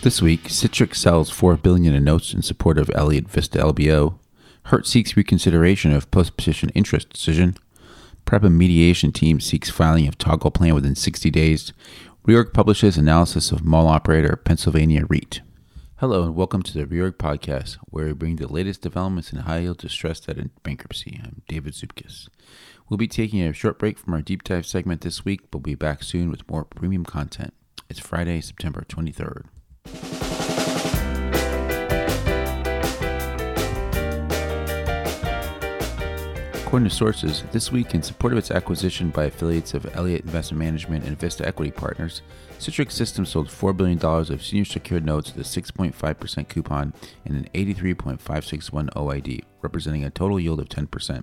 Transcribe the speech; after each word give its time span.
This 0.00 0.22
week, 0.22 0.44
Citrix 0.44 0.94
sells 0.94 1.28
four 1.28 1.56
billion 1.56 1.92
in 1.92 2.04
notes 2.04 2.32
in 2.32 2.42
support 2.42 2.78
of 2.78 2.88
Elliott 2.94 3.28
Vista 3.28 3.58
LBO. 3.58 4.16
Hertz 4.66 4.90
seeks 4.90 5.16
reconsideration 5.16 5.92
of 5.92 6.08
post-petition 6.12 6.68
interest 6.68 7.10
decision. 7.10 7.56
PREPA 8.24 8.48
mediation 8.52 9.10
team 9.10 9.40
seeks 9.40 9.70
filing 9.70 10.06
of 10.06 10.16
toggle 10.16 10.52
plan 10.52 10.72
within 10.72 10.94
60 10.94 11.32
days. 11.32 11.72
Reorg 12.28 12.52
publishes 12.52 12.96
analysis 12.96 13.50
of 13.50 13.64
mall 13.64 13.88
operator 13.88 14.36
Pennsylvania 14.36 15.04
REIT. 15.08 15.40
Hello 15.96 16.22
and 16.22 16.36
welcome 16.36 16.62
to 16.62 16.74
the 16.74 16.86
Reorg 16.86 17.14
podcast, 17.14 17.78
where 17.86 18.06
we 18.06 18.12
bring 18.12 18.36
the 18.36 18.46
latest 18.46 18.82
developments 18.82 19.32
in 19.32 19.40
high 19.40 19.58
yield 19.58 19.78
distressed 19.78 20.28
debt 20.28 20.38
and 20.38 20.50
bankruptcy. 20.62 21.20
I'm 21.24 21.42
David 21.48 21.72
Zupkis. 21.72 22.28
We'll 22.88 22.98
be 22.98 23.08
taking 23.08 23.42
a 23.42 23.52
short 23.52 23.80
break 23.80 23.98
from 23.98 24.14
our 24.14 24.22
deep 24.22 24.44
dive 24.44 24.64
segment 24.64 25.00
this 25.00 25.24
week, 25.24 25.50
but 25.50 25.58
we'll 25.58 25.62
be 25.62 25.74
back 25.74 26.04
soon 26.04 26.30
with 26.30 26.48
more 26.48 26.64
premium 26.64 27.04
content. 27.04 27.52
It's 27.90 27.98
Friday, 27.98 28.40
September 28.40 28.86
23rd. 28.88 29.46
According 36.68 36.90
to 36.90 36.94
sources, 36.94 37.44
this 37.50 37.72
week, 37.72 37.94
in 37.94 38.02
support 38.02 38.34
of 38.34 38.38
its 38.38 38.50
acquisition 38.50 39.08
by 39.08 39.24
affiliates 39.24 39.72
of 39.72 39.96
Elliott 39.96 40.26
Investment 40.26 40.58
Management 40.62 41.06
and 41.06 41.18
Vista 41.18 41.48
Equity 41.48 41.70
Partners, 41.70 42.20
Citrix 42.58 42.92
Systems 42.92 43.30
sold 43.30 43.48
$4 43.48 43.74
billion 43.74 43.98
of 44.04 44.44
senior 44.44 44.66
secured 44.66 45.02
notes 45.02 45.34
with 45.34 45.46
a 45.46 45.60
6.5% 45.60 46.48
coupon 46.48 46.92
and 47.24 47.36
an 47.36 47.48
83.561 47.54 48.90
OID, 48.90 49.44
representing 49.62 50.04
a 50.04 50.10
total 50.10 50.38
yield 50.38 50.60
of 50.60 50.68
10%. 50.68 51.22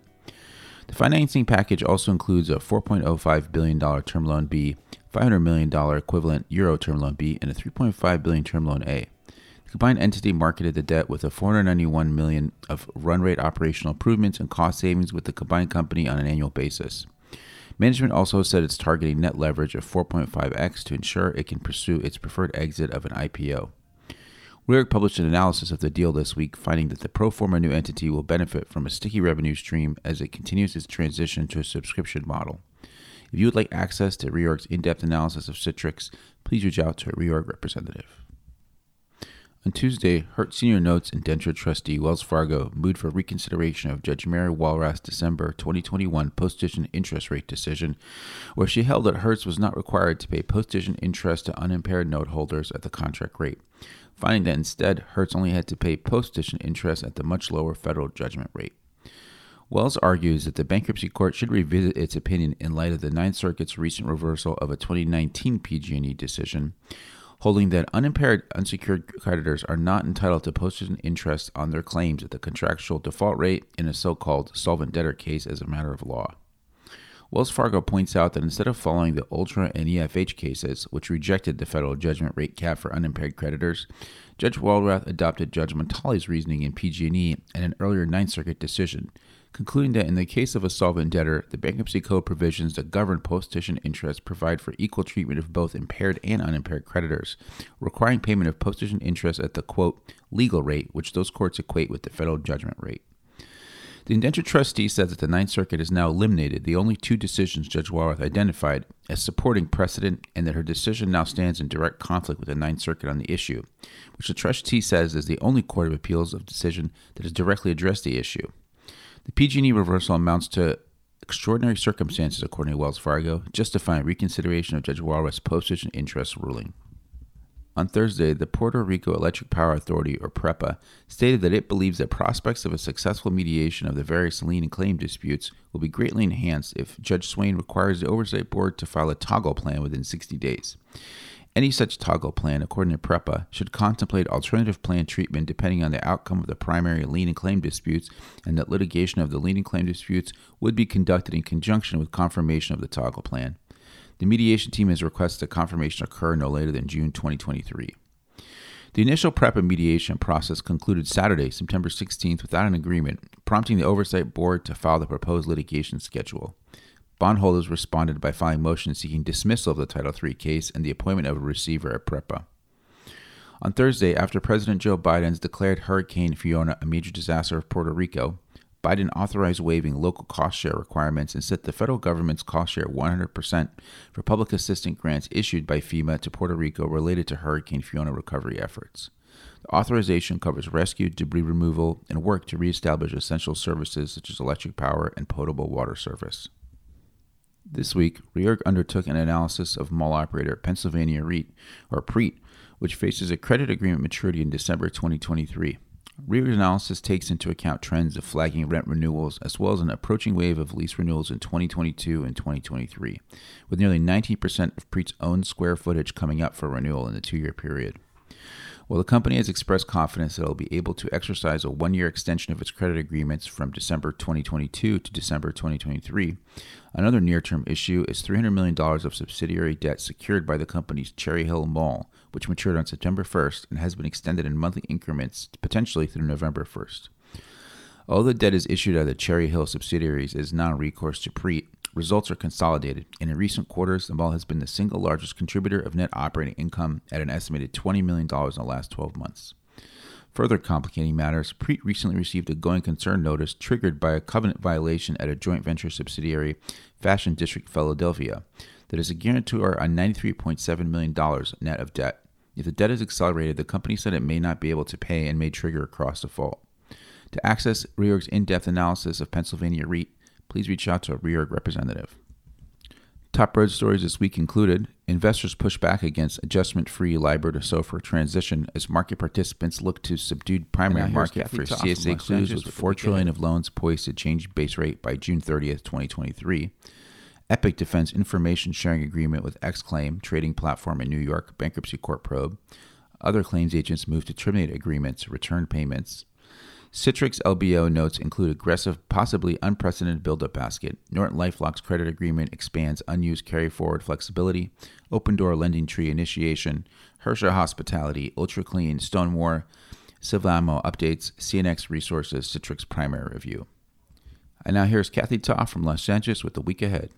The 0.87 0.95
financing 0.95 1.45
package 1.45 1.83
also 1.83 2.11
includes 2.11 2.49
a 2.49 2.55
$4.05 2.55 3.51
billion 3.51 3.79
term 4.03 4.25
loan 4.25 4.45
B, 4.45 4.75
$500 5.13 5.41
million 5.41 5.97
equivalent 5.97 6.45
euro 6.49 6.77
term 6.77 6.99
loan 6.99 7.13
B, 7.13 7.37
and 7.41 7.49
a 7.49 7.53
3.5 7.53 8.23
billion 8.23 8.43
term 8.43 8.65
loan 8.65 8.83
A. 8.87 9.07
The 9.65 9.71
combined 9.71 9.99
entity 9.99 10.31
marketed 10.31 10.75
the 10.75 10.83
debt 10.83 11.09
with 11.09 11.23
a 11.23 11.29
491 11.29 12.15
million 12.15 12.51
of 12.69 12.89
run 12.93 13.21
rate 13.21 13.39
operational 13.39 13.93
improvements 13.93 14.39
and 14.39 14.49
cost 14.49 14.79
savings 14.79 15.11
with 15.11 15.25
the 15.25 15.33
combined 15.33 15.71
company 15.71 16.07
on 16.07 16.19
an 16.19 16.27
annual 16.27 16.49
basis. 16.49 17.05
Management 17.77 18.13
also 18.13 18.41
said 18.41 18.63
it's 18.63 18.77
targeting 18.77 19.19
net 19.19 19.37
leverage 19.37 19.75
of 19.75 19.85
4.5x 19.85 20.83
to 20.83 20.93
ensure 20.93 21.31
it 21.31 21.47
can 21.47 21.59
pursue 21.59 21.97
its 21.97 22.17
preferred 22.17 22.51
exit 22.53 22.91
of 22.91 23.05
an 23.05 23.11
IPO. 23.11 23.69
Reorg 24.67 24.89
published 24.89 25.19
an 25.19 25.27
analysis 25.27 25.69
of 25.69 25.79
the 25.79 25.91
deal 25.91 26.11
this 26.11 26.35
week, 26.35 26.57
finding 26.57 26.87
that 26.87 27.01
the 27.01 27.09
pro 27.09 27.29
forma 27.29 27.59
new 27.59 27.69
entity 27.69 28.09
will 28.09 28.23
benefit 28.23 28.67
from 28.67 28.87
a 28.87 28.89
sticky 28.89 29.21
revenue 29.21 29.53
stream 29.53 29.95
as 30.03 30.21
it 30.21 30.31
continues 30.31 30.75
its 30.75 30.87
transition 30.87 31.47
to 31.47 31.59
a 31.59 31.63
subscription 31.63 32.23
model. 32.25 32.61
If 33.31 33.39
you 33.39 33.45
would 33.45 33.55
like 33.55 33.67
access 33.71 34.17
to 34.17 34.31
Reorg's 34.31 34.65
in 34.65 34.81
depth 34.81 35.03
analysis 35.03 35.47
of 35.47 35.53
Citrix, 35.53 36.09
please 36.43 36.65
reach 36.65 36.79
out 36.79 36.97
to 36.97 37.09
a 37.11 37.13
Reorg 37.13 37.47
representative. 37.47 38.25
On 39.65 39.71
Tuesday, 39.71 40.27
Hertz 40.35 40.57
Senior 40.57 40.79
Notes 40.79 41.09
indenture 41.09 41.51
trustee 41.51 41.97
Wells 41.97 42.21
Fargo 42.21 42.71
moved 42.75 42.99
for 42.99 43.09
reconsideration 43.09 43.89
of 43.89 44.03
Judge 44.03 44.27
Mary 44.27 44.53
Walrath's 44.53 44.99
December 44.99 45.55
2021 45.57 46.29
post-petition 46.29 46.87
interest 46.93 47.31
rate 47.31 47.47
decision, 47.47 47.95
where 48.53 48.67
she 48.67 48.83
held 48.83 49.05
that 49.05 49.17
Hertz 49.17 49.43
was 49.43 49.57
not 49.57 49.75
required 49.75 50.19
to 50.19 50.27
pay 50.27 50.43
post-petition 50.43 50.95
interest 51.01 51.47
to 51.47 51.59
unimpaired 51.59 52.07
note 52.07 52.27
holders 52.27 52.71
at 52.73 52.83
the 52.83 52.91
contract 52.91 53.39
rate, 53.39 53.59
finding 54.13 54.43
that 54.43 54.55
instead 54.55 54.99
Hertz 55.13 55.33
only 55.33 55.49
had 55.49 55.65
to 55.69 55.75
pay 55.75 55.97
post-petition 55.97 56.59
interest 56.59 57.03
at 57.03 57.15
the 57.15 57.23
much 57.23 57.49
lower 57.49 57.73
federal 57.73 58.09
judgment 58.09 58.51
rate. 58.53 58.73
Wells 59.71 59.97
argues 59.97 60.45
that 60.45 60.53
the 60.53 60.63
bankruptcy 60.63 61.09
court 61.09 61.33
should 61.33 61.51
revisit 61.51 61.97
its 61.97 62.15
opinion 62.15 62.55
in 62.59 62.75
light 62.75 62.91
of 62.91 63.01
the 63.01 63.09
Ninth 63.09 63.35
Circuit's 63.35 63.79
recent 63.79 64.07
reversal 64.07 64.53
of 64.61 64.69
a 64.69 64.77
2019 64.77 65.57
PG&E 65.57 66.13
decision, 66.13 66.73
holding 67.45 67.69
that 67.69 67.87
unimpaired 67.93 68.41
unsecured 68.55 69.05
creditors 69.21 69.63
are 69.65 69.77
not 69.77 70.03
entitled 70.03 70.43
to 70.43 70.51
posted 70.51 70.99
interest 71.03 71.51
on 71.53 71.69
their 71.69 71.83
claims 71.83 72.23
at 72.23 72.31
the 72.31 72.39
contractual 72.39 72.97
default 72.97 73.37
rate 73.37 73.63
in 73.77 73.87
a 73.87 73.93
so-called 73.93 74.49
solvent 74.55 74.91
debtor 74.91 75.13
case 75.13 75.45
as 75.45 75.61
a 75.61 75.67
matter 75.67 75.93
of 75.93 76.01
law. 76.01 76.33
Wells 77.31 77.49
Fargo 77.49 77.81
points 77.81 78.15
out 78.15 78.33
that 78.33 78.43
instead 78.43 78.67
of 78.67 78.77
following 78.77 79.15
the 79.15 79.25
Ultra 79.31 79.71
and 79.73 79.87
EFH 79.87 80.35
cases, 80.35 80.83
which 80.91 81.09
rejected 81.09 81.57
the 81.57 81.65
federal 81.65 81.95
judgment 81.95 82.33
rate 82.35 82.55
cap 82.55 82.77
for 82.77 82.93
unimpaired 82.95 83.35
creditors, 83.35 83.87
Judge 84.37 84.57
Walrath 84.57 85.07
adopted 85.07 85.51
Judge 85.51 85.73
Montali's 85.73 86.29
reasoning 86.29 86.61
in 86.61 86.73
PG&E 86.73 87.37
and 87.53 87.63
an 87.63 87.75
earlier 87.79 88.05
Ninth 88.05 88.29
Circuit 88.29 88.59
decision, 88.59 89.09
concluding 89.53 89.93
that 89.93 90.05
in 90.05 90.15
the 90.15 90.25
case 90.25 90.53
of 90.53 90.63
a 90.63 90.69
solvent 90.69 91.09
debtor, 91.09 91.45
the 91.49 91.57
bankruptcy 91.57 92.01
code 92.01 92.25
provisions 92.25 92.75
that 92.75 92.91
govern 92.91 93.19
post-petition 93.19 93.77
interest 93.77 94.25
provide 94.25 94.61
for 94.61 94.75
equal 94.77 95.03
treatment 95.03 95.39
of 95.39 95.53
both 95.53 95.73
impaired 95.73 96.19
and 96.23 96.41
unimpaired 96.41 96.85
creditors, 96.85 97.37
requiring 97.79 98.19
payment 98.19 98.47
of 98.47 98.59
post-petition 98.59 98.99
interest 98.99 99.39
at 99.39 99.55
the 99.55 99.61
quote 99.61 100.13
legal 100.29 100.61
rate, 100.61 100.89
which 100.91 101.13
those 101.13 101.29
courts 101.29 101.57
equate 101.57 101.89
with 101.89 102.03
the 102.03 102.09
federal 102.09 102.37
judgment 102.37 102.77
rate. 102.79 103.01
The 104.05 104.13
indentured 104.13 104.45
trustee 104.45 104.87
says 104.87 105.09
that 105.09 105.17
the 105.17 105.27
Ninth 105.27 105.49
Circuit 105.49 105.79
has 105.79 105.89
now 105.89 106.09
eliminated 106.09 106.63
the 106.63 106.75
only 106.75 106.95
two 106.95 107.17
decisions 107.17 107.67
Judge 107.67 107.89
Walrath 107.89 108.21
identified 108.21 108.85
as 109.09 109.21
supporting 109.21 109.65
precedent 109.65 110.27
and 110.35 110.45
that 110.45 110.53
her 110.53 110.61
decision 110.61 111.09
now 111.09 111.23
stands 111.23 111.59
in 111.59 111.67
direct 111.67 111.97
conflict 111.99 112.39
with 112.39 112.47
the 112.47 112.53
Ninth 112.53 112.81
Circuit 112.81 113.09
on 113.09 113.17
the 113.17 113.31
issue, 113.31 113.63
which 114.15 114.27
the 114.27 114.35
trustee 114.35 114.79
says 114.79 115.15
is 115.15 115.25
the 115.25 115.39
only 115.39 115.63
court 115.63 115.87
of 115.87 115.93
appeals 115.93 116.35
of 116.35 116.45
decision 116.45 116.91
that 117.15 117.23
has 117.23 117.31
directly 117.31 117.71
addressed 117.71 118.03
the 118.03 118.19
issue. 118.19 118.47
The 119.25 119.31
PG&E 119.31 119.71
reversal 119.71 120.13
amounts 120.13 120.47
to 120.49 120.77
extraordinary 121.23 121.75
circumstances, 121.75 122.43
according 122.43 122.73
to 122.73 122.77
Wells 122.77 122.99
Fargo, 122.99 123.41
justifying 123.53 124.03
reconsideration 124.03 124.77
of 124.77 124.83
Judge 124.83 125.01
Walrath's 125.01 125.39
post-petition 125.39 125.89
interest 125.95 126.37
ruling. 126.37 126.73
On 127.77 127.89
Thursday, 127.89 128.33
the 128.33 128.47
Puerto 128.47 128.81
Rico 128.81 129.13
Electric 129.13 129.49
Power 129.49 129.73
Authority, 129.73 130.17
or 130.19 130.29
PREPA, 130.29 130.77
stated 131.09 131.41
that 131.41 131.53
it 131.53 131.67
believes 131.67 131.97
that 131.97 132.09
prospects 132.09 132.63
of 132.63 132.71
a 132.71 132.77
successful 132.77 133.31
mediation 133.31 133.85
of 133.85 133.95
the 133.95 134.03
various 134.03 134.41
lien 134.41 134.63
and 134.63 134.71
claim 134.71 134.95
disputes 134.95 135.51
will 135.73 135.81
be 135.81 135.89
greatly 135.89 136.23
enhanced 136.23 136.73
if 136.77 136.97
Judge 137.01 137.27
Swain 137.27 137.57
requires 137.57 137.99
the 137.99 138.07
Oversight 138.07 138.49
Board 138.49 138.77
to 138.77 138.85
file 138.85 139.09
a 139.09 139.15
toggle 139.15 139.55
plan 139.55 139.81
within 139.81 140.05
60 140.05 140.37
days. 140.37 140.77
Any 141.53 141.69
such 141.69 141.97
toggle 141.97 142.31
plan, 142.31 142.61
according 142.61 142.93
to 142.93 142.97
PREPA, 142.97 143.47
should 143.49 143.73
contemplate 143.73 144.27
alternative 144.27 144.81
plan 144.81 145.05
treatment 145.05 145.45
depending 145.45 145.83
on 145.83 145.91
the 145.91 146.05
outcome 146.05 146.39
of 146.39 146.47
the 146.47 146.55
primary 146.55 147.03
lien 147.03 147.27
and 147.27 147.35
claim 147.35 147.59
disputes, 147.59 148.09
and 148.45 148.57
that 148.57 148.69
litigation 148.69 149.21
of 149.21 149.31
the 149.31 149.37
lien 149.37 149.57
and 149.57 149.65
claim 149.65 149.85
disputes 149.85 150.31
would 150.61 150.75
be 150.75 150.85
conducted 150.85 151.33
in 151.33 151.43
conjunction 151.43 151.99
with 151.99 152.11
confirmation 152.11 152.73
of 152.73 152.81
the 152.81 152.87
toggle 152.87 153.21
plan. 153.21 153.57
The 154.17 154.25
mediation 154.25 154.71
team 154.71 154.89
has 154.89 155.03
requested 155.03 155.49
confirmation 155.49 156.03
occur 156.03 156.35
no 156.35 156.49
later 156.49 156.71
than 156.71 156.87
June 156.87 157.11
2023. 157.11 157.95
The 158.93 159.01
initial 159.01 159.31
PREPA 159.31 159.61
mediation 159.61 160.17
process 160.17 160.61
concluded 160.61 161.05
Saturday, 161.05 161.51
September 161.51 161.89
16th, 161.89 162.41
without 162.41 162.65
an 162.65 162.73
agreement, 162.73 163.19
prompting 163.43 163.77
the 163.77 163.83
Oversight 163.83 164.33
Board 164.33 164.63
to 164.65 164.73
file 164.73 164.99
the 164.99 165.05
proposed 165.05 165.49
litigation 165.49 165.99
schedule. 165.99 166.55
Bondholders 167.19 167.69
responded 167.69 168.21
by 168.21 168.31
filing 168.31 168.61
motions 168.61 168.99
seeking 168.99 169.23
dismissal 169.23 169.71
of 169.71 169.77
the 169.77 169.85
Title 169.85 170.13
III 170.23 170.33
case 170.33 170.69
and 170.69 170.85
the 170.85 170.91
appointment 170.91 171.27
of 171.27 171.35
a 171.35 171.41
receiver 171.41 171.93
at 171.93 172.05
PREPA. 172.05 172.45
On 173.61 173.73
Thursday, 173.73 174.15
after 174.15 174.39
President 174.39 174.81
Joe 174.81 174.97
Biden's 174.97 175.39
declared 175.39 175.79
Hurricane 175.79 176.35
Fiona 176.35 176.77
a 176.81 176.85
major 176.85 177.11
disaster 177.11 177.57
of 177.57 177.67
Puerto 177.67 177.91
Rico, 177.91 178.39
Biden 178.85 179.09
authorized 179.15 179.61
waiving 179.61 179.95
local 179.95 180.25
cost 180.25 180.59
share 180.59 180.75
requirements 180.75 181.33
and 181.33 181.43
set 181.43 181.63
the 181.63 181.71
federal 181.71 181.97
government's 181.97 182.43
cost 182.43 182.73
share 182.73 182.85
100% 182.85 183.69
for 184.13 184.21
public 184.21 184.53
assistance 184.53 184.99
grants 185.01 185.27
issued 185.31 185.65
by 185.65 185.79
FEMA 185.79 186.21
to 186.21 186.29
Puerto 186.29 186.53
Rico 186.53 186.85
related 186.85 187.27
to 187.27 187.37
Hurricane 187.37 187.81
Fiona 187.81 188.13
recovery 188.13 188.61
efforts. 188.61 189.09
The 189.63 189.75
authorization 189.75 190.39
covers 190.39 190.71
rescue, 190.71 191.09
debris 191.09 191.41
removal, 191.41 192.03
and 192.11 192.21
work 192.21 192.45
to 192.45 192.59
reestablish 192.59 193.11
essential 193.11 193.55
services 193.55 194.11
such 194.11 194.29
as 194.29 194.39
electric 194.39 194.75
power 194.75 195.11
and 195.17 195.27
potable 195.27 195.67
water 195.67 195.95
service. 195.95 196.47
This 197.65 197.95
week, 197.95 198.19
Reorg 198.35 198.59
undertook 198.67 199.07
an 199.07 199.15
analysis 199.15 199.77
of 199.77 199.91
mall 199.91 200.13
operator 200.13 200.55
Pennsylvania 200.55 201.23
REIT, 201.23 201.49
or 201.89 202.03
PREIT, 202.03 202.37
which 202.77 202.93
faces 202.93 203.31
a 203.31 203.37
credit 203.37 203.71
agreement 203.71 204.03
maturity 204.03 204.43
in 204.43 204.51
December 204.51 204.89
2023. 204.89 205.79
Reorg 206.21 206.53
analysis 206.53 207.01
takes 207.01 207.29
into 207.29 207.49
account 207.49 207.81
trends 207.81 208.15
of 208.15 208.23
flagging 208.23 208.67
rent 208.69 208.87
renewals 208.87 209.37
as 209.41 209.59
well 209.59 209.73
as 209.73 209.81
an 209.81 209.89
approaching 209.89 210.33
wave 210.33 210.57
of 210.57 210.73
lease 210.73 210.97
renewals 210.97 211.29
in 211.29 211.39
2022 211.39 212.23
and 212.23 212.35
2023, 212.35 213.19
with 213.69 213.79
nearly 213.79 213.99
19% 213.99 214.77
of 214.77 214.89
PREIT's 214.89 215.13
own 215.19 215.43
square 215.43 215.75
footage 215.75 216.15
coming 216.15 216.41
up 216.41 216.55
for 216.55 216.69
renewal 216.69 217.07
in 217.07 217.13
the 217.13 217.21
two 217.21 217.37
year 217.37 217.51
period. 217.51 217.97
While 218.87 218.99
the 218.99 219.03
company 219.03 219.37
has 219.37 219.49
expressed 219.49 219.87
confidence 219.87 220.35
that 220.35 220.43
it 220.43 220.47
will 220.47 220.53
be 220.53 220.73
able 220.75 220.93
to 220.93 221.09
exercise 221.11 221.63
a 221.63 221.71
one 221.71 221.95
year 221.95 222.07
extension 222.07 222.53
of 222.53 222.61
its 222.61 222.69
credit 222.69 222.97
agreements 222.97 223.47
from 223.47 223.71
December 223.71 224.11
2022 224.11 224.99
to 224.99 225.11
December 225.11 225.51
2023, 225.51 226.37
another 226.93 227.19
near 227.19 227.41
term 227.41 227.63
issue 227.65 228.05
is 228.07 228.21
$300 228.21 228.53
million 228.53 228.79
of 228.79 229.15
subsidiary 229.15 229.73
debt 229.73 229.99
secured 229.99 230.45
by 230.45 230.55
the 230.55 230.67
company's 230.67 231.11
Cherry 231.11 231.45
Hill 231.45 231.65
Mall, 231.65 232.11
which 232.31 232.47
matured 232.47 232.77
on 232.77 232.85
September 232.85 233.23
1st 233.23 233.65
and 233.71 233.79
has 233.79 233.95
been 233.95 234.05
extended 234.05 234.45
in 234.45 234.55
monthly 234.55 234.83
increments 234.87 235.49
potentially 235.63 236.05
through 236.05 236.27
November 236.27 236.63
1st. 236.63 237.09
All 238.07 238.21
the 238.21 238.35
debt 238.35 238.53
is 238.53 238.67
issued 238.69 238.95
of 238.97 239.07
the 239.07 239.15
Cherry 239.15 239.47
Hill 239.47 239.65
subsidiaries 239.65 240.35
is 240.35 240.53
non 240.53 240.77
recourse 240.77 241.19
to 241.23 241.31
PREIT, 241.31 241.69
results 241.95 242.29
are 242.29 242.35
consolidated, 242.35 243.05
and 243.19 243.31
in 243.31 243.37
recent 243.37 243.67
quarters, 243.67 244.07
the 244.07 244.13
mall 244.13 244.31
has 244.31 244.45
been 244.45 244.59
the 244.59 244.67
single 244.67 245.01
largest 245.01 245.35
contributor 245.35 245.79
of 245.79 245.95
net 245.95 246.09
operating 246.13 246.53
income 246.55 247.01
at 247.11 247.21
an 247.21 247.29
estimated 247.29 247.73
$20 247.73 248.03
million 248.03 248.27
in 248.27 248.27
the 248.27 248.63
last 248.63 248.91
12 248.91 249.15
months. 249.15 249.55
Further 250.33 250.57
complicating 250.57 251.15
matters, 251.15 251.53
PREIT 251.53 251.83
recently 251.85 252.17
received 252.17 252.49
a 252.49 252.55
going 252.55 252.81
concern 252.81 253.23
notice 253.23 253.53
triggered 253.53 254.01
by 254.01 254.11
a 254.11 254.19
covenant 254.19 254.59
violation 254.59 255.15
at 255.17 255.29
a 255.29 255.35
joint 255.35 255.63
venture 255.63 255.89
subsidiary, 255.89 256.57
Fashion 257.01 257.35
District 257.35 257.69
Philadelphia, 257.69 258.43
that 258.89 258.99
is 258.99 259.09
a 259.09 259.13
guarantor 259.13 259.79
on 259.81 259.95
$93.7 259.95 260.87
million 260.87 261.15
net 261.61 261.79
of 261.79 261.93
debt. 261.93 262.19
If 262.55 262.65
the 262.65 262.71
debt 262.73 262.91
is 262.91 263.01
accelerated, 263.01 263.55
the 263.55 263.63
company 263.63 263.95
said 263.95 264.13
it 264.13 264.21
may 264.21 264.39
not 264.39 264.59
be 264.59 264.69
able 264.69 264.85
to 264.85 264.97
pay 264.97 265.27
and 265.27 265.39
may 265.39 265.49
trigger 265.49 265.83
a 265.83 265.87
cross 265.87 266.21
default. 266.21 266.59
To 267.31 267.45
access 267.45 267.85
REORG's 267.97 268.27
in 268.27 268.45
depth 268.45 268.67
analysis 268.67 269.19
of 269.19 269.31
Pennsylvania 269.31 269.85
REIT, 269.85 270.09
please 270.49 270.69
reach 270.69 270.87
out 270.87 271.03
to 271.03 271.13
a 271.13 271.17
REORG 271.17 271.51
representative. 271.51 272.15
Top 273.35 273.53
bird 273.53 273.69
stories 273.69 274.01
this 274.01 274.17
week 274.17 274.37
included 274.37 274.87
investors 275.07 275.55
push 275.55 275.77
back 275.77 276.03
against 276.03 276.39
adjustment 276.41 276.87
free 276.87 277.17
LIBOR 277.17 277.51
to 277.51 277.59
SOFR 277.59 278.01
transition 278.01 278.65
as 278.73 278.89
market 278.89 279.17
participants 279.17 279.81
look 279.81 280.01
to 280.03 280.15
subdued 280.15 280.71
primary 280.71 281.11
market 281.11 281.49
for 281.49 281.63
CSA 281.63 282.17
clues 282.17 282.53
with 282.53 282.73
4 282.73 282.93
trillion 282.93 283.27
of 283.27 283.39
loans 283.39 283.69
poised 283.69 284.05
to 284.05 284.13
change 284.13 284.55
base 284.55 284.77
rate 284.77 285.01
by 285.01 285.15
June 285.15 285.41
30th, 285.41 285.83
2023. 285.83 286.71
Epiq 287.49 287.75
defends 287.75 288.13
Information 288.13 288.71
Sharing 288.71 289.03
Agreement 289.03 289.43
with 289.43 289.59
Xclaim, 289.59 290.21
trading 290.21 290.53
platform 290.53 291.01
in 291.01 291.09
New 291.09 291.17
York, 291.17 291.57
bankruptcy 291.57 291.97
court 291.97 292.23
probe. 292.23 292.57
Other 293.21 293.43
claims 293.43 293.75
agents 293.75 294.07
move 294.07 294.25
to 294.25 294.33
terminate 294.33 294.73
agreements, 294.73 295.27
return 295.27 295.67
payments. 295.67 296.25
Citrix 296.95 297.41
LBO 297.41 297.91
notes 297.91 298.17
include 298.17 298.51
aggressive, 298.51 299.07
possibly 299.09 299.59
unprecedented 299.61 300.23
buildup 300.23 300.53
basket. 300.53 300.97
Norton 301.11 301.37
Lifelock's 301.37 301.81
credit 301.81 302.07
agreement 302.07 302.53
expands 302.53 303.03
unused 303.05 303.43
carry 303.43 303.67
forward 303.67 304.01
flexibility. 304.01 304.71
Opendoor 305.11 305.57
lending 305.57 305.87
tree 305.87 306.09
initiation. 306.09 306.87
Hersha 307.25 307.51
Hospitality, 307.51 308.31
Ultra 308.37 308.63
Clean, 308.63 308.97
Stonewar, 308.97 309.65
Civil 310.21 310.81
updates, 310.85 311.33
CNX 311.33 311.89
Resources, 311.89 312.47
Citrix 312.47 312.87
primary 312.87 313.33
review. 313.33 313.67
And 314.65 314.75
now 314.75 314.85
here's 314.85 315.09
Kathy 315.09 315.37
Ta 315.37 315.65
from 315.65 315.83
Los 315.83 316.07
Angeles 316.07 316.45
with 316.45 316.53
the 316.53 316.61
week 316.61 316.81
ahead. 316.81 317.09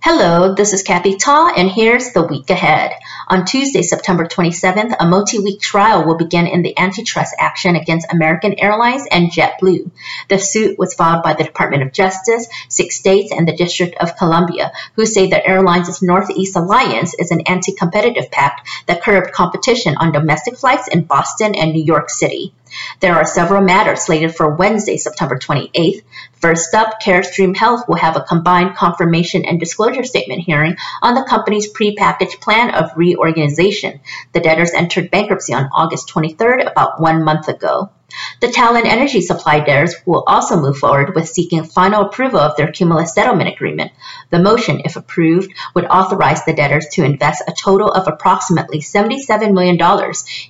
Hello, 0.00 0.54
this 0.54 0.72
is 0.72 0.84
Kathy 0.84 1.16
Ta, 1.16 1.52
and 1.56 1.68
here's 1.68 2.12
the 2.12 2.22
week 2.22 2.50
ahead. 2.50 2.92
On 3.26 3.44
Tuesday, 3.44 3.82
September 3.82 4.26
27th, 4.26 4.94
a 5.00 5.08
multi 5.08 5.40
week 5.40 5.60
trial 5.60 6.06
will 6.06 6.16
begin 6.16 6.46
in 6.46 6.62
the 6.62 6.78
antitrust 6.78 7.34
action 7.36 7.74
against 7.74 8.06
American 8.12 8.60
Airlines 8.60 9.08
and 9.10 9.32
JetBlue. 9.32 9.90
The 10.28 10.38
suit 10.38 10.78
was 10.78 10.94
filed 10.94 11.24
by 11.24 11.34
the 11.34 11.42
Department 11.42 11.82
of 11.82 11.92
Justice, 11.92 12.46
six 12.68 12.94
states, 12.94 13.32
and 13.32 13.48
the 13.48 13.56
District 13.56 13.96
of 14.00 14.16
Columbia, 14.16 14.70
who 14.94 15.04
say 15.04 15.28
the 15.28 15.44
airlines' 15.44 16.00
Northeast 16.00 16.54
Alliance 16.54 17.14
is 17.18 17.32
an 17.32 17.40
anti 17.48 17.74
competitive 17.74 18.30
pact 18.30 18.68
that 18.86 19.02
curbed 19.02 19.32
competition 19.32 19.96
on 19.96 20.12
domestic 20.12 20.56
flights 20.58 20.86
in 20.86 21.02
Boston 21.02 21.56
and 21.56 21.72
New 21.72 21.82
York 21.82 22.08
City. 22.08 22.54
There 23.00 23.14
are 23.14 23.24
several 23.24 23.62
matters 23.62 24.02
slated 24.02 24.34
for 24.34 24.54
Wednesday, 24.56 24.96
September 24.96 25.38
28th. 25.38 26.02
First 26.40 26.74
up, 26.74 27.00
Carestream 27.00 27.56
Health 27.56 27.88
will 27.88 27.96
have 27.96 28.16
a 28.16 28.22
combined 28.22 28.76
confirmation 28.76 29.44
and 29.44 29.58
disclosure 29.58 30.04
statement 30.04 30.42
hearing 30.42 30.76
on 31.02 31.14
the 31.14 31.24
company's 31.24 31.72
prepackaged 31.72 32.40
plan 32.40 32.74
of 32.74 32.90
reorganization. 32.96 34.00
The 34.32 34.40
debtors 34.40 34.72
entered 34.72 35.10
bankruptcy 35.10 35.54
on 35.54 35.68
August 35.72 36.08
23rd, 36.08 36.70
about 36.70 37.00
one 37.00 37.24
month 37.24 37.48
ago. 37.48 37.90
The 38.40 38.46
Talen 38.46 38.86
Energy 38.86 39.20
Supply 39.20 39.60
debtors 39.60 39.94
will 40.06 40.24
also 40.26 40.60
move 40.60 40.78
forward 40.78 41.14
with 41.14 41.28
seeking 41.28 41.64
final 41.64 42.06
approval 42.06 42.40
of 42.40 42.56
their 42.56 42.72
cumulus 42.72 43.12
settlement 43.12 43.52
agreement. 43.52 43.92
The 44.30 44.38
motion, 44.38 44.80
if 44.84 44.96
approved, 44.96 45.52
would 45.74 45.84
authorize 45.84 46.44
the 46.44 46.54
debtors 46.54 46.86
to 46.92 47.04
invest 47.04 47.42
a 47.46 47.52
total 47.52 47.90
of 47.90 48.08
approximately 48.08 48.78
$77 48.78 49.52
million 49.52 49.78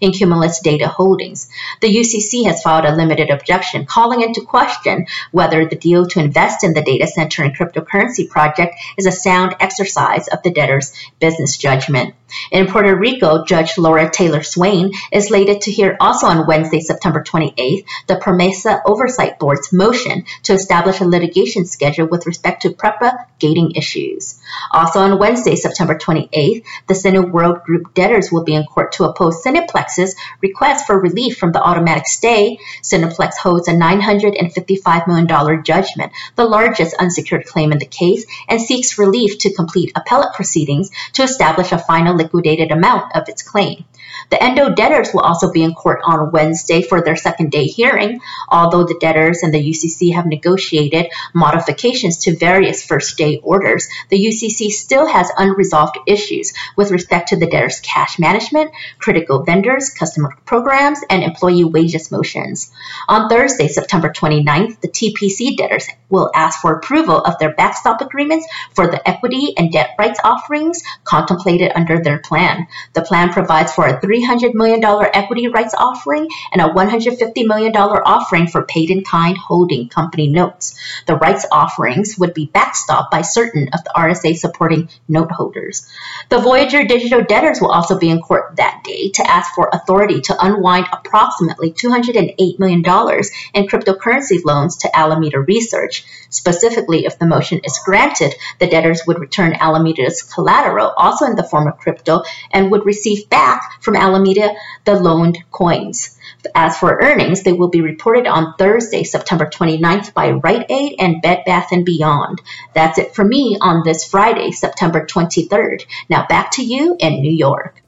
in 0.00 0.12
cumulus 0.12 0.60
data 0.60 0.87
holdings. 0.87 1.49
The 1.81 1.94
UCC 1.96 2.46
has 2.46 2.62
filed 2.62 2.84
a 2.84 2.94
limited 2.94 3.31
objection 3.31 3.87
calling 3.87 4.22
into 4.22 4.43
question 4.43 5.06
whether 5.32 5.64
the 5.66 5.75
deal 5.75 6.06
to 6.06 6.20
invest 6.20 6.62
in 6.62 6.75
the 6.75 6.82
data 6.82 7.06
center 7.08 7.43
and 7.43 7.56
cryptocurrency 7.56 8.28
project 8.28 8.76
is 8.96 9.06
a 9.06 9.12
sound 9.12 9.56
exercise 9.58 10.28
of 10.28 10.43
the 10.44 10.52
debtors' 10.52 10.93
business 11.19 11.56
judgment. 11.56 12.14
In 12.51 12.67
Puerto 12.67 12.95
Rico, 12.95 13.45
Judge 13.45 13.79
Laura 13.79 14.11
Taylor 14.11 14.43
Swain 14.43 14.93
is 15.13 15.29
slated 15.29 15.63
to 15.63 15.71
hear 15.71 15.97
also 16.01 16.27
on 16.27 16.47
Wednesday, 16.47 16.81
September 16.81 17.23
28th, 17.23 17.85
the 18.07 18.17
PROMESA 18.17 18.83
Oversight 18.87 19.39
Board's 19.39 19.73
motion 19.73 20.25
to 20.45 20.53
establish 20.53 21.01
a 21.01 21.05
litigation 21.05 21.67
schedule 21.67 22.07
with 22.07 22.27
respect 22.27 22.63
to 22.63 22.71
PREPA 22.71 23.27
gating 23.39 23.73
issues. 23.73 24.41
Also 24.71 25.01
on 25.01 25.19
Wednesday, 25.19 25.57
September 25.57 25.95
28th, 25.95 26.65
the 26.87 26.95
Cineworld 26.95 27.65
Group 27.65 27.95
debtors 27.95 28.31
will 28.31 28.45
be 28.45 28.55
in 28.55 28.65
court 28.65 28.93
to 28.93 29.05
oppose 29.05 29.43
Cineplex's 29.43 30.17
request 30.41 30.87
for 30.87 30.99
relief 30.99 31.39
from 31.39 31.53
the 31.53 31.63
automatic 31.63 32.07
stay. 32.07 32.59
Cineplex 32.83 33.35
holds 33.35 33.69
a 33.69 33.73
$955 33.73 35.07
million 35.07 35.65
judgment, 35.65 36.13
the 36.37 36.45
largest 36.45 36.95
unsecured 36.99 37.47
claim 37.47 37.73
in 37.73 37.79
the 37.79 37.87
case, 37.87 38.27
and 38.49 38.61
seeks 38.61 38.99
relief 38.99 39.39
to 39.39 39.55
complete 39.55 39.93
appellate 39.95 40.35
proceedings 40.35 40.91
to 41.13 41.23
establish 41.23 41.73
a 41.73 41.79
final 41.79 42.18
liquidated 42.19 42.70
amount 42.70 43.17
of 43.17 43.29
its 43.29 43.43
claim. 43.43 43.85
The 44.31 44.43
endo 44.43 44.75
debtors 44.75 45.15
will 45.15 45.20
also 45.20 45.50
be 45.50 45.62
in 45.62 45.75
court 45.75 46.00
on 46.05 46.32
Wednesday 46.32 46.82
for 46.82 47.00
their 47.00 47.17
second 47.17 47.50
day 47.50 47.65
hearing, 47.65 48.20
although 48.49 48.85
the 48.85 48.99
debtors 49.00 49.43
and 49.43 49.55
the 49.55 49.70
UCC 49.70 50.12
have 50.15 50.26
negotiated 50.26 51.06
modifications 51.35 52.19
to 52.19 52.37
various 52.37 52.85
first 52.85 53.17
day 53.17 53.41
orders. 53.43 53.88
The 54.11 54.23
UCC 54.23 54.70
still 54.70 55.06
has 55.06 55.31
unresolved 55.37 55.99
issues 56.06 56.53
with 56.76 56.91
respect 56.91 57.29
to 57.29 57.37
the 57.37 57.47
debtors' 57.47 57.81
cash 57.81 58.19
management, 58.19 58.73
critical 58.99 59.44
vendors, 59.44 59.91
customer 59.91 60.37
programs, 60.44 61.00
and 61.09 61.23
employee 61.23 61.65
wages 61.65 62.11
motions. 62.11 62.70
On 63.09 63.29
Thursday, 63.29 63.69
September 63.69 64.11
29th, 64.11 64.81
the 64.81 64.88
TPC 64.88 65.56
debtors 65.56 65.88
will 66.10 66.31
ask 66.34 66.60
for 66.60 66.75
approval 66.75 67.19
of 67.19 67.38
their 67.38 67.55
backstop 67.55 68.00
agreements 68.00 68.46
for 68.75 68.87
the 68.87 69.08
equity 69.08 69.55
and 69.56 69.72
debt 69.72 69.90
rights 69.99 70.20
offerings 70.25 70.82
contemplated 71.05 71.72
under 71.75 72.02
their 72.02 72.19
plan. 72.19 72.66
The 72.94 73.02
plan 73.02 73.32
provides 73.32 73.72
for 73.72 73.87
a 73.87 74.00
$300 74.00 74.55
million 74.55 74.82
equity 74.84 75.49
rights 75.49 75.75
offering 75.76 76.28
and 76.52 76.62
a 76.62 76.69
$150 76.69 77.46
million 77.46 77.75
offering 77.76 78.46
for 78.46 78.64
paid 78.64 78.90
in 78.90 79.05
kind 79.05 79.37
holding 79.37 79.88
company 79.88 80.28
notes. 80.28 80.78
The 81.06 81.16
rights 81.16 81.46
offerings 81.50 82.16
would 82.19 82.34
be 82.34 82.46
backstopped 82.46 83.10
by 83.10 83.22
certain 83.22 83.69
of 83.72 83.84
the 83.84 83.93
RSA 83.94 84.37
supporting 84.37 84.88
note 85.08 85.31
holders. 85.31 85.88
The 86.28 86.38
Voyager 86.38 86.84
digital 86.84 87.22
debtors 87.22 87.60
will 87.60 87.70
also 87.70 87.99
be 87.99 88.10
in 88.10 88.20
court 88.20 88.56
that 88.56 88.82
day 88.84 89.10
to 89.10 89.28
ask 89.28 89.55
for 89.55 89.70
authority 89.72 90.20
to 90.22 90.36
unwind 90.38 90.86
approximately 90.93 91.72
$208 91.72 92.58
million 92.58 92.79
in 92.79 93.67
cryptocurrency 93.67 94.44
loans 94.44 94.79
to 94.79 94.96
Alameda 94.96 95.41
Research. 95.41 95.97
Specifically, 96.31 97.06
if 97.06 97.19
the 97.19 97.26
motion 97.26 97.60
is 97.64 97.81
granted, 97.84 98.34
the 98.58 98.67
debtors 98.67 99.02
would 99.06 99.19
return 99.19 99.55
Alameda's 99.55 100.22
collateral, 100.22 100.93
also 100.96 101.24
in 101.24 101.36
the 101.36 101.43
form 101.43 101.69
of 101.69 101.78
crypto, 101.78 102.22
and 102.50 102.70
would 102.70 102.84
receive 102.84 103.31
back 103.31 103.82
from 103.82 103.96
Alameda 103.96 104.55
the 104.84 104.94
loaned 104.94 105.38
coins. 105.50 106.19
As 106.55 106.78
for 106.78 107.00
earnings, 107.00 107.43
they 107.43 107.52
will 107.52 107.69
be 107.69 107.81
reported 107.81 108.26
on 108.26 108.55
Thursday, 108.58 109.05
September 109.05 109.46
29th 109.46 110.14
by 110.14 110.31
Rite 110.31 110.67
Aid 110.70 110.96
and 110.98 111.22
Bed 111.22 111.43
Bath 111.44 111.70
& 111.76 111.84
Beyond. 111.84 112.40
That's 112.74 112.98
it 112.98 113.14
for 113.14 113.24
me 113.24 113.56
on 113.60 113.82
this 113.84 114.05
Friday, 114.05 114.52
September 114.52 115.05
23rd. 115.05 115.84
Now 116.08 116.26
back 116.26 116.52
to 116.52 116.64
you 116.64 116.96
in 116.98 117.20
New 117.20 117.32
York. 117.32 117.82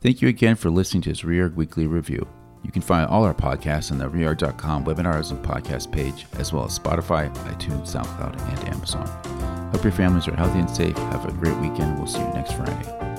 Thank 0.00 0.22
you 0.22 0.28
again 0.28 0.56
for 0.56 0.70
listening 0.70 1.02
to 1.02 1.10
this 1.10 1.24
REORG 1.24 1.54
Weekly 1.54 1.86
Review. 1.86 2.26
You 2.62 2.70
can 2.70 2.82
find 2.82 3.08
all 3.08 3.24
our 3.24 3.34
podcasts 3.34 3.90
on 3.90 3.98
the 3.98 4.04
reorg.com 4.06 4.84
webinars 4.84 5.30
and 5.30 5.44
podcast 5.44 5.90
page, 5.90 6.26
as 6.38 6.52
well 6.52 6.64
as 6.64 6.78
Spotify, 6.78 7.34
iTunes, 7.46 7.94
SoundCloud, 7.94 8.40
and 8.48 8.68
Amazon. 8.68 9.06
Hope 9.72 9.82
your 9.82 9.92
families 9.92 10.28
are 10.28 10.36
healthy 10.36 10.58
and 10.58 10.70
safe. 10.70 10.96
Have 10.96 11.26
a 11.26 11.32
great 11.32 11.56
weekend. 11.58 11.96
We'll 11.98 12.06
see 12.06 12.20
you 12.20 12.32
next 12.34 12.52
Friday. 12.52 13.09